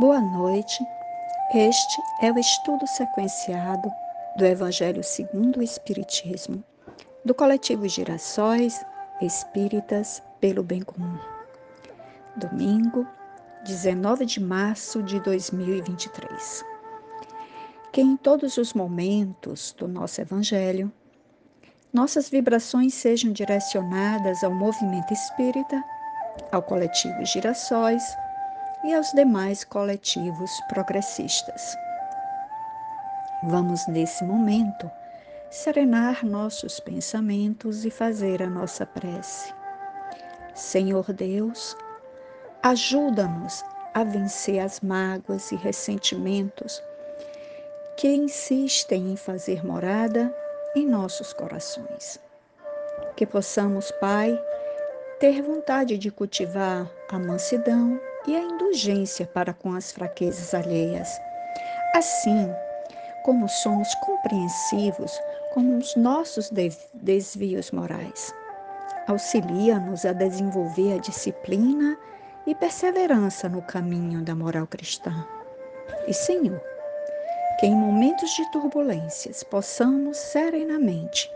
[0.00, 0.82] Boa noite.
[1.52, 3.92] Este é o estudo sequenciado
[4.34, 6.64] do Evangelho segundo o Espiritismo,
[7.22, 8.82] do coletivo Girassóis
[9.20, 11.18] Espíritas pelo Bem Comum.
[12.34, 13.06] Domingo,
[13.66, 16.64] 19 de março de 2023.
[17.92, 20.90] Que em todos os momentos do nosso Evangelho,
[21.92, 25.84] nossas vibrações sejam direcionadas ao movimento espírita,
[26.50, 28.02] ao coletivo Girassóis
[28.84, 31.76] e aos demais coletivos progressistas.
[33.44, 34.90] Vamos, nesse momento,
[35.50, 39.52] serenar nossos pensamentos e fazer a nossa prece.
[40.54, 41.76] Senhor Deus,
[42.62, 46.82] ajuda-nos a vencer as mágoas e ressentimentos
[47.96, 50.34] que insistem em fazer morada
[50.74, 52.20] em nossos corações.
[53.16, 54.38] Que possamos, Pai,
[55.18, 61.08] ter vontade de cultivar a mansidão e a indulgência para com as fraquezas alheias.
[61.94, 62.52] Assim,
[63.24, 65.12] como somos compreensivos
[65.52, 66.50] com os nossos
[66.94, 68.34] desvios morais.
[69.06, 71.98] Auxilia-nos a desenvolver a disciplina
[72.46, 75.26] e perseverança no caminho da moral cristã.
[76.06, 76.60] E, Senhor,
[77.58, 81.30] que em momentos de turbulências possamos serenamente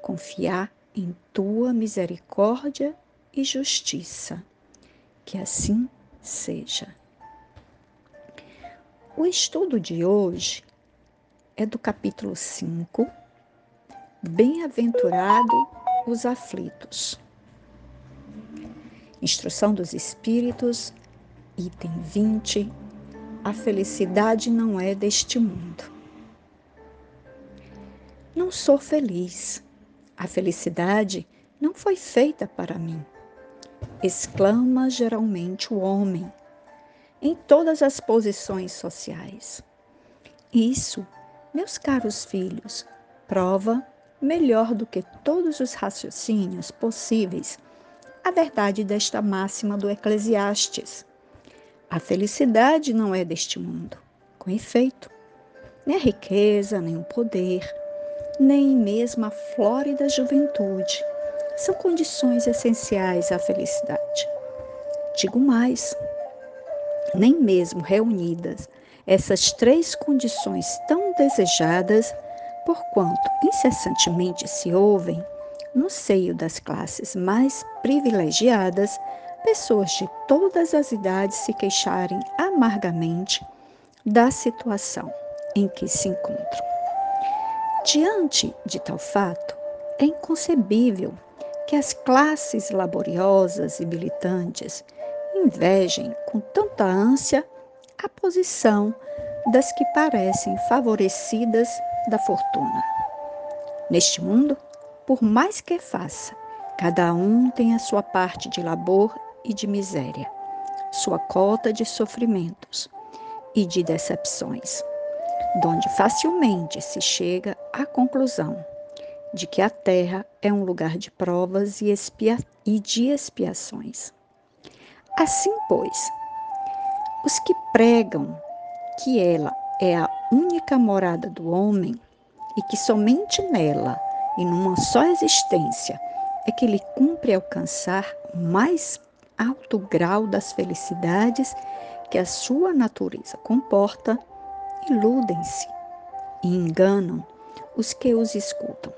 [0.00, 2.94] confiar em tua misericórdia
[3.32, 4.42] e justiça.
[5.24, 5.88] Que assim
[6.22, 6.94] seja.
[9.16, 10.64] O estudo de hoje
[11.56, 13.06] é do capítulo 5,
[14.22, 15.68] Bem-aventurado
[16.06, 17.20] os aflitos.
[19.20, 20.94] Instrução dos Espíritos,
[21.58, 22.72] item 20.
[23.44, 25.92] A felicidade não é deste mundo.
[28.34, 29.62] Não sou feliz.
[30.16, 31.26] A felicidade
[31.60, 33.04] não foi feita para mim
[34.02, 36.30] exclama geralmente o homem,
[37.20, 39.62] em todas as posições sociais.
[40.52, 41.06] Isso,
[41.54, 42.84] meus caros filhos,
[43.28, 43.86] prova,
[44.20, 47.58] melhor do que todos os raciocínios possíveis,
[48.24, 51.06] a verdade desta máxima do Eclesiastes.
[51.88, 53.98] A felicidade não é deste mundo,
[54.38, 55.10] com efeito.
[55.84, 57.68] Nem a riqueza, nem o poder,
[58.38, 61.02] nem mesmo a flórida juventude
[61.56, 64.28] são condições essenciais à felicidade.
[65.16, 65.94] Digo mais,
[67.14, 68.68] nem mesmo reunidas
[69.06, 72.14] essas três condições tão desejadas,
[72.64, 75.22] porquanto incessantemente se ouvem,
[75.74, 79.00] no seio das classes mais privilegiadas,
[79.42, 83.44] pessoas de todas as idades se queixarem amargamente
[84.06, 85.12] da situação
[85.56, 86.72] em que se encontram.
[87.84, 89.56] Diante de tal fato,
[89.98, 91.12] é inconcebível
[91.66, 94.84] que as classes laboriosas e militantes
[95.34, 97.46] invejem com tanta ânsia
[98.02, 98.94] a posição
[99.52, 101.68] das que parecem favorecidas
[102.08, 102.82] da fortuna.
[103.90, 104.56] Neste mundo,
[105.06, 106.34] por mais que faça,
[106.78, 110.30] cada um tem a sua parte de labor e de miséria,
[110.90, 112.88] sua cota de sofrimentos
[113.54, 114.82] e de decepções,
[115.60, 118.64] donde facilmente se chega à conclusão
[119.34, 124.12] de que a terra é um lugar de provas e, expia e de expiações.
[125.18, 126.10] Assim, pois,
[127.24, 128.38] os que pregam
[129.02, 131.98] que ela é a única morada do homem
[132.56, 133.98] e que somente nela
[134.36, 135.98] e numa só existência
[136.46, 139.00] é que lhe cumpre alcançar o mais
[139.38, 141.54] alto grau das felicidades
[142.10, 144.18] que a sua natureza comporta,
[144.90, 145.66] iludem-se
[146.44, 147.24] e enganam
[147.76, 148.92] os que os escutam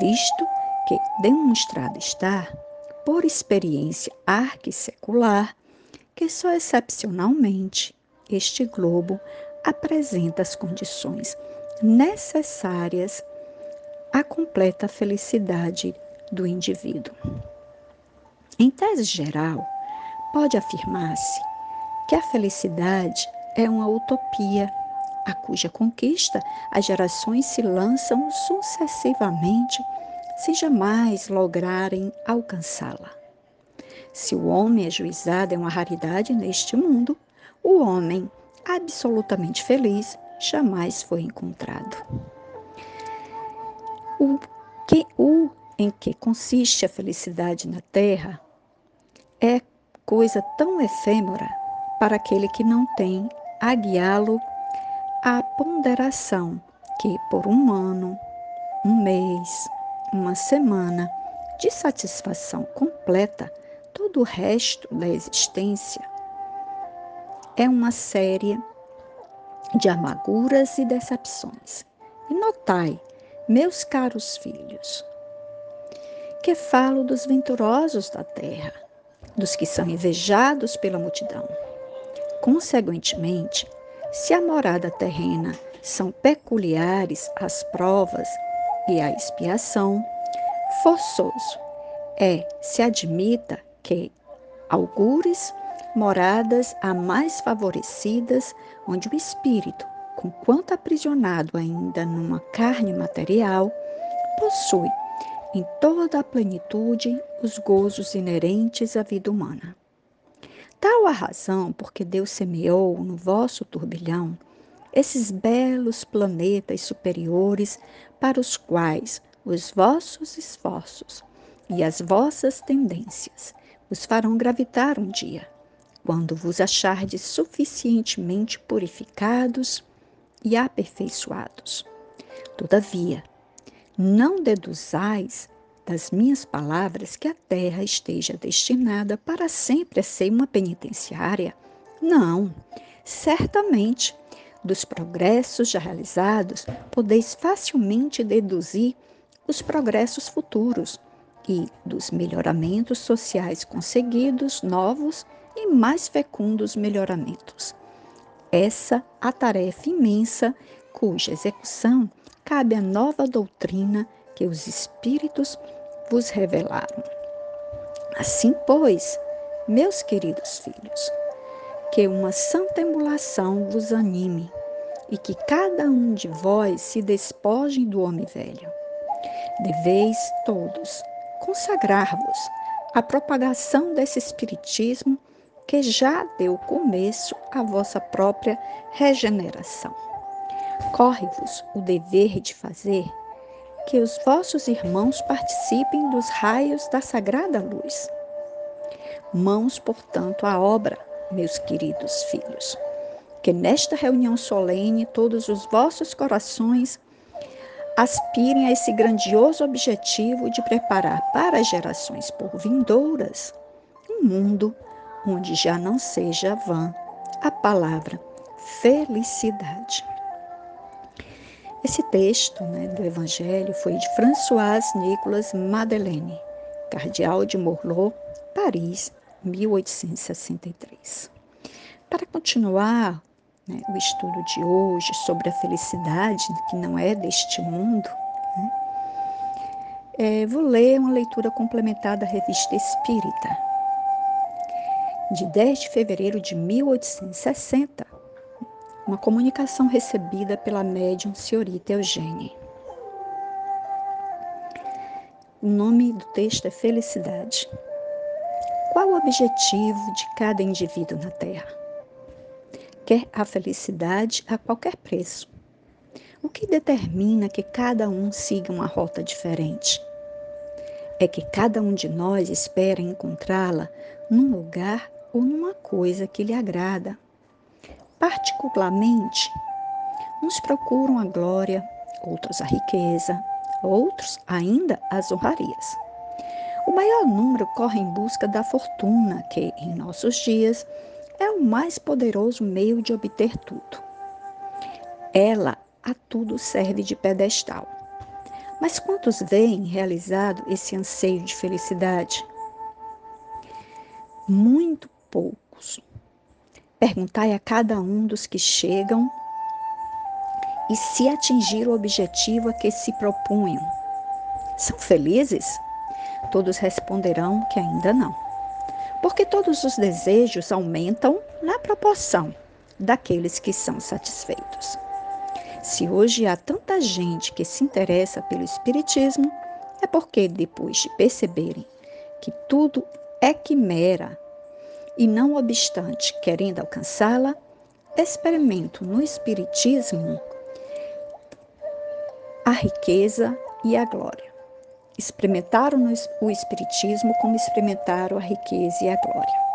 [0.00, 0.46] visto
[0.86, 2.48] que demonstrado está,
[3.04, 5.54] por experiência arquissecular,
[6.14, 7.94] que só excepcionalmente
[8.28, 9.20] este globo
[9.64, 11.36] apresenta as condições
[11.82, 13.22] necessárias
[14.12, 15.94] à completa felicidade
[16.32, 17.14] do indivíduo.
[18.58, 19.64] Em tese geral,
[20.32, 21.40] pode afirmar-se
[22.08, 24.72] que a felicidade é uma utopia
[25.26, 26.40] a cuja conquista
[26.70, 29.82] as gerações se lançam sucessivamente
[30.38, 33.10] sem jamais lograrem alcançá-la.
[34.12, 37.18] Se o homem ajuizado é uma raridade neste mundo,
[37.62, 38.30] o homem
[38.64, 41.96] absolutamente feliz jamais foi encontrado.
[44.18, 44.38] O
[44.88, 48.40] que o em que consiste a felicidade na terra
[49.40, 49.60] é
[50.06, 51.48] coisa tão efêmera
[51.98, 53.28] para aquele que não tem
[53.60, 54.40] a guiá-lo
[55.26, 56.62] a ponderação
[57.00, 58.16] que por um ano,
[58.84, 59.68] um mês,
[60.12, 61.10] uma semana
[61.58, 63.52] de satisfação completa,
[63.92, 66.00] todo o resto da existência
[67.56, 68.56] é uma série
[69.74, 71.84] de amarguras e decepções.
[72.30, 72.96] E notai,
[73.48, 75.04] meus caros filhos,
[76.44, 78.74] que falo dos venturosos da terra,
[79.36, 81.48] dos que são invejados pela multidão.
[82.42, 83.68] Consequentemente,
[84.16, 85.52] se a morada terrena
[85.82, 88.26] são peculiares as provas
[88.88, 90.02] e a expiação,
[90.82, 91.58] forçoso
[92.18, 94.10] é se admita que
[94.70, 95.54] augures
[95.94, 98.54] moradas a mais favorecidas,
[98.88, 99.86] onde o espírito,
[100.16, 103.70] conquanto aprisionado ainda numa carne material,
[104.40, 104.88] possui
[105.54, 109.76] em toda a plenitude os gozos inerentes à vida humana.
[110.80, 114.38] Tal a razão porque Deus semeou no vosso turbilhão
[114.92, 117.78] esses belos planetas superiores
[118.18, 121.22] para os quais os vossos esforços
[121.68, 123.54] e as vossas tendências
[123.90, 125.48] os farão gravitar um dia,
[126.04, 129.84] quando vos achardes suficientemente purificados
[130.44, 131.84] e aperfeiçoados.
[132.56, 133.22] Todavia,
[133.96, 135.48] não deduzais
[135.86, 141.54] das minhas palavras que a terra esteja destinada para sempre a ser uma penitenciária.
[142.02, 142.52] Não,
[143.04, 144.14] certamente,
[144.64, 148.96] dos progressos já realizados, podeis facilmente deduzir
[149.46, 150.98] os progressos futuros
[151.48, 155.24] e dos melhoramentos sociais conseguidos, novos
[155.54, 157.74] e mais fecundos melhoramentos.
[158.50, 160.52] Essa a tarefa imensa
[160.92, 162.10] cuja execução
[162.44, 165.58] cabe à nova doutrina que os Espíritos
[166.10, 167.02] vos revelaram.
[168.18, 169.18] Assim, pois,
[169.68, 171.12] meus queridos filhos,
[171.92, 174.50] que uma santa emulação vos anime
[175.10, 178.70] e que cada um de vós se despoje do homem velho.
[179.62, 181.02] Deveis todos
[181.40, 182.38] consagrar-vos
[182.94, 185.18] à propagação desse Espiritismo
[185.66, 188.58] que já deu começo à vossa própria
[188.92, 189.94] regeneração.
[190.92, 193.04] Corre-vos o dever de fazer
[193.86, 198.08] que os vossos irmãos participem dos raios da sagrada luz.
[199.32, 200.98] Mãos, portanto, à obra,
[201.30, 202.76] meus queridos filhos.
[203.42, 206.98] Que nesta reunião solene todos os vossos corações
[207.96, 213.54] aspirem a esse grandioso objetivo de preparar para as gerações por vindouras
[214.10, 214.74] um mundo
[215.26, 216.94] onde já não seja vã
[217.42, 218.20] a palavra
[218.80, 220.04] felicidade.
[221.86, 226.36] Esse texto né, do Evangelho foi de François Nicolas Madeleine,
[226.90, 228.12] cardeal de Morlot,
[228.52, 229.12] Paris,
[229.44, 231.30] 1863.
[232.10, 233.22] Para continuar
[233.68, 238.10] né, o estudo de hoje sobre a felicidade, que não é deste mundo,
[238.56, 238.70] né,
[240.18, 243.56] é, vou ler uma leitura complementar da Revista Espírita,
[245.30, 248.15] de 10 de fevereiro de 1860,
[249.06, 252.50] uma comunicação recebida pela médium senhorita Eugênia.
[255.62, 257.68] O nome do texto é Felicidade.
[258.92, 261.68] Qual o objetivo de cada indivíduo na Terra?
[263.04, 265.48] Quer a felicidade a qualquer preço.
[266.42, 270.00] O que determina que cada um siga uma rota diferente?
[271.20, 273.88] É que cada um de nós espera encontrá-la
[274.28, 277.16] num lugar ou numa coisa que lhe agrada.
[278.18, 279.52] Particularmente,
[280.42, 281.86] uns procuram a glória,
[282.22, 283.42] outros a riqueza,
[283.82, 285.96] outros ainda as honrarias.
[286.86, 290.86] O maior número corre em busca da fortuna, que, em nossos dias,
[291.38, 294.02] é o mais poderoso meio de obter tudo.
[295.34, 297.86] Ela a tudo serve de pedestal.
[298.80, 302.44] Mas quantos veem realizado esse anseio de felicidade?
[304.48, 306.00] Muito poucos.
[306.98, 309.30] Perguntai a cada um dos que chegam
[310.88, 313.82] e se atingir o objetivo a que se propunham.
[314.78, 315.66] São felizes?
[316.50, 318.34] Todos responderão que ainda não.
[319.20, 322.54] Porque todos os desejos aumentam na proporção
[322.98, 324.98] daqueles que são satisfeitos.
[325.82, 329.52] Se hoje há tanta gente que se interessa pelo Espiritismo,
[330.00, 331.84] é porque, depois de perceberem
[332.40, 333.04] que tudo
[333.42, 334.38] é quimera
[335.16, 337.54] e, não obstante, querendo alcançá-la,
[338.16, 340.40] experimento no Espiritismo
[342.64, 344.52] a riqueza e a glória.
[345.18, 349.66] Experimentaram o Espiritismo como experimentaram a riqueza e a glória.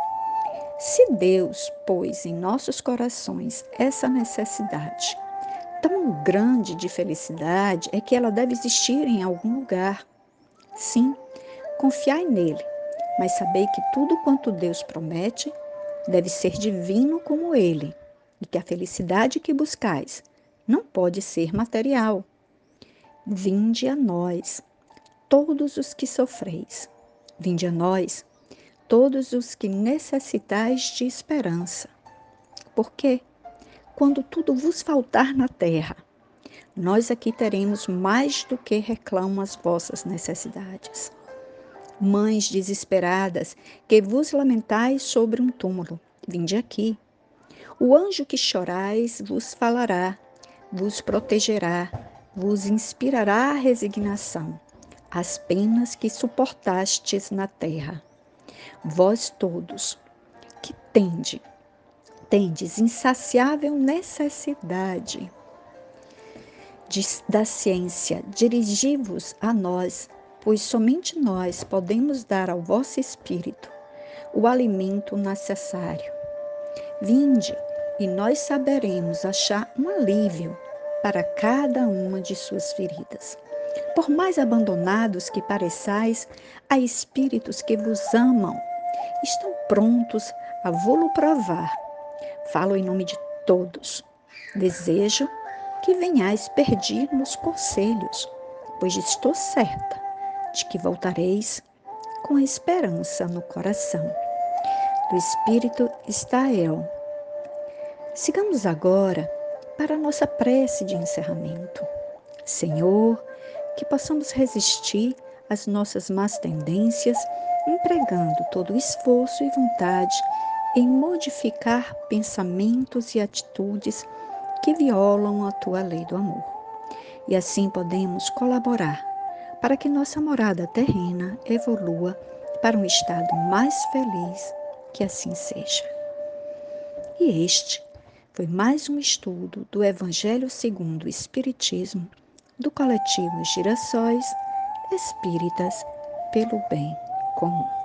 [0.80, 5.18] Se Deus pôs em nossos corações essa necessidade
[5.82, 10.06] tão grande de felicidade, é que ela deve existir em algum lugar.
[10.76, 11.16] Sim,
[11.80, 12.71] confiai nele
[13.20, 15.52] mas sabei que tudo quanto Deus promete,
[16.08, 17.96] deve ser divino como ele,
[18.40, 20.24] e que a felicidade que buscais
[20.68, 22.24] não pode ser material.
[23.26, 24.62] Vinde a nós,
[25.30, 26.90] todos os que sofreis.
[27.40, 28.26] Vinde a nós,
[28.88, 31.90] todos os que necessitais de esperança.
[32.76, 33.22] Porque,
[33.96, 35.96] quando tudo vos faltar na terra,
[36.76, 41.12] nós aqui teremos mais do que reclamam as vossas necessidades.
[42.04, 43.56] Mães desesperadas,
[43.88, 46.98] que vos lamentais sobre um túmulo, vinde aqui.
[47.80, 50.18] O anjo que chorais vos falará,
[50.72, 51.92] vos protegerá,
[52.36, 54.60] vos inspirará a resignação,
[55.12, 58.02] as penas que suportastes na terra.
[58.84, 60.00] Vós todos,
[60.60, 61.40] que tende,
[62.32, 65.32] tendes insaciável necessidade
[66.90, 70.10] de, da ciência, dirigi-vos a nós,
[70.44, 73.72] pois somente nós podemos dar ao vosso espírito
[74.34, 76.12] o alimento necessário.
[77.02, 77.56] Vinde,
[78.00, 80.58] e nós saberemos achar um alívio
[81.04, 83.38] para cada uma de suas feridas.
[83.96, 86.28] Por mais abandonados que pareçais,
[86.70, 88.60] há espíritos que vos amam,
[89.24, 90.32] estão prontos
[90.64, 91.72] a vô-lo provar.
[92.52, 94.04] Falo em nome de todos.
[94.56, 95.30] Desejo
[95.84, 98.30] que venhais pedir-nos conselhos,
[98.80, 100.01] pois estou certa
[100.54, 101.62] de que voltareis
[102.24, 104.06] com a esperança no coração.
[105.10, 106.88] Do Espírito está El
[108.14, 109.30] Sigamos agora
[109.78, 111.86] para a nossa prece de encerramento.
[112.46, 113.22] Senhor,
[113.78, 115.16] que possamos resistir
[115.50, 117.18] às nossas más tendências,
[117.68, 120.16] empregando todo o esforço e vontade
[120.76, 124.06] em modificar pensamentos e atitudes
[124.64, 126.44] que violam a tua lei do amor.
[127.28, 129.11] E assim podemos colaborar
[129.62, 132.14] para que nossa morada terrena evolua
[132.62, 134.54] para um estado mais feliz,
[134.94, 135.84] que assim seja.
[137.20, 137.82] E este
[138.34, 142.10] foi mais um estudo do Evangelho segundo o Espiritismo,
[142.60, 144.26] do coletivo Girassóis
[144.92, 145.86] Espíritas
[146.34, 146.96] pelo Bem
[147.38, 147.81] Comum.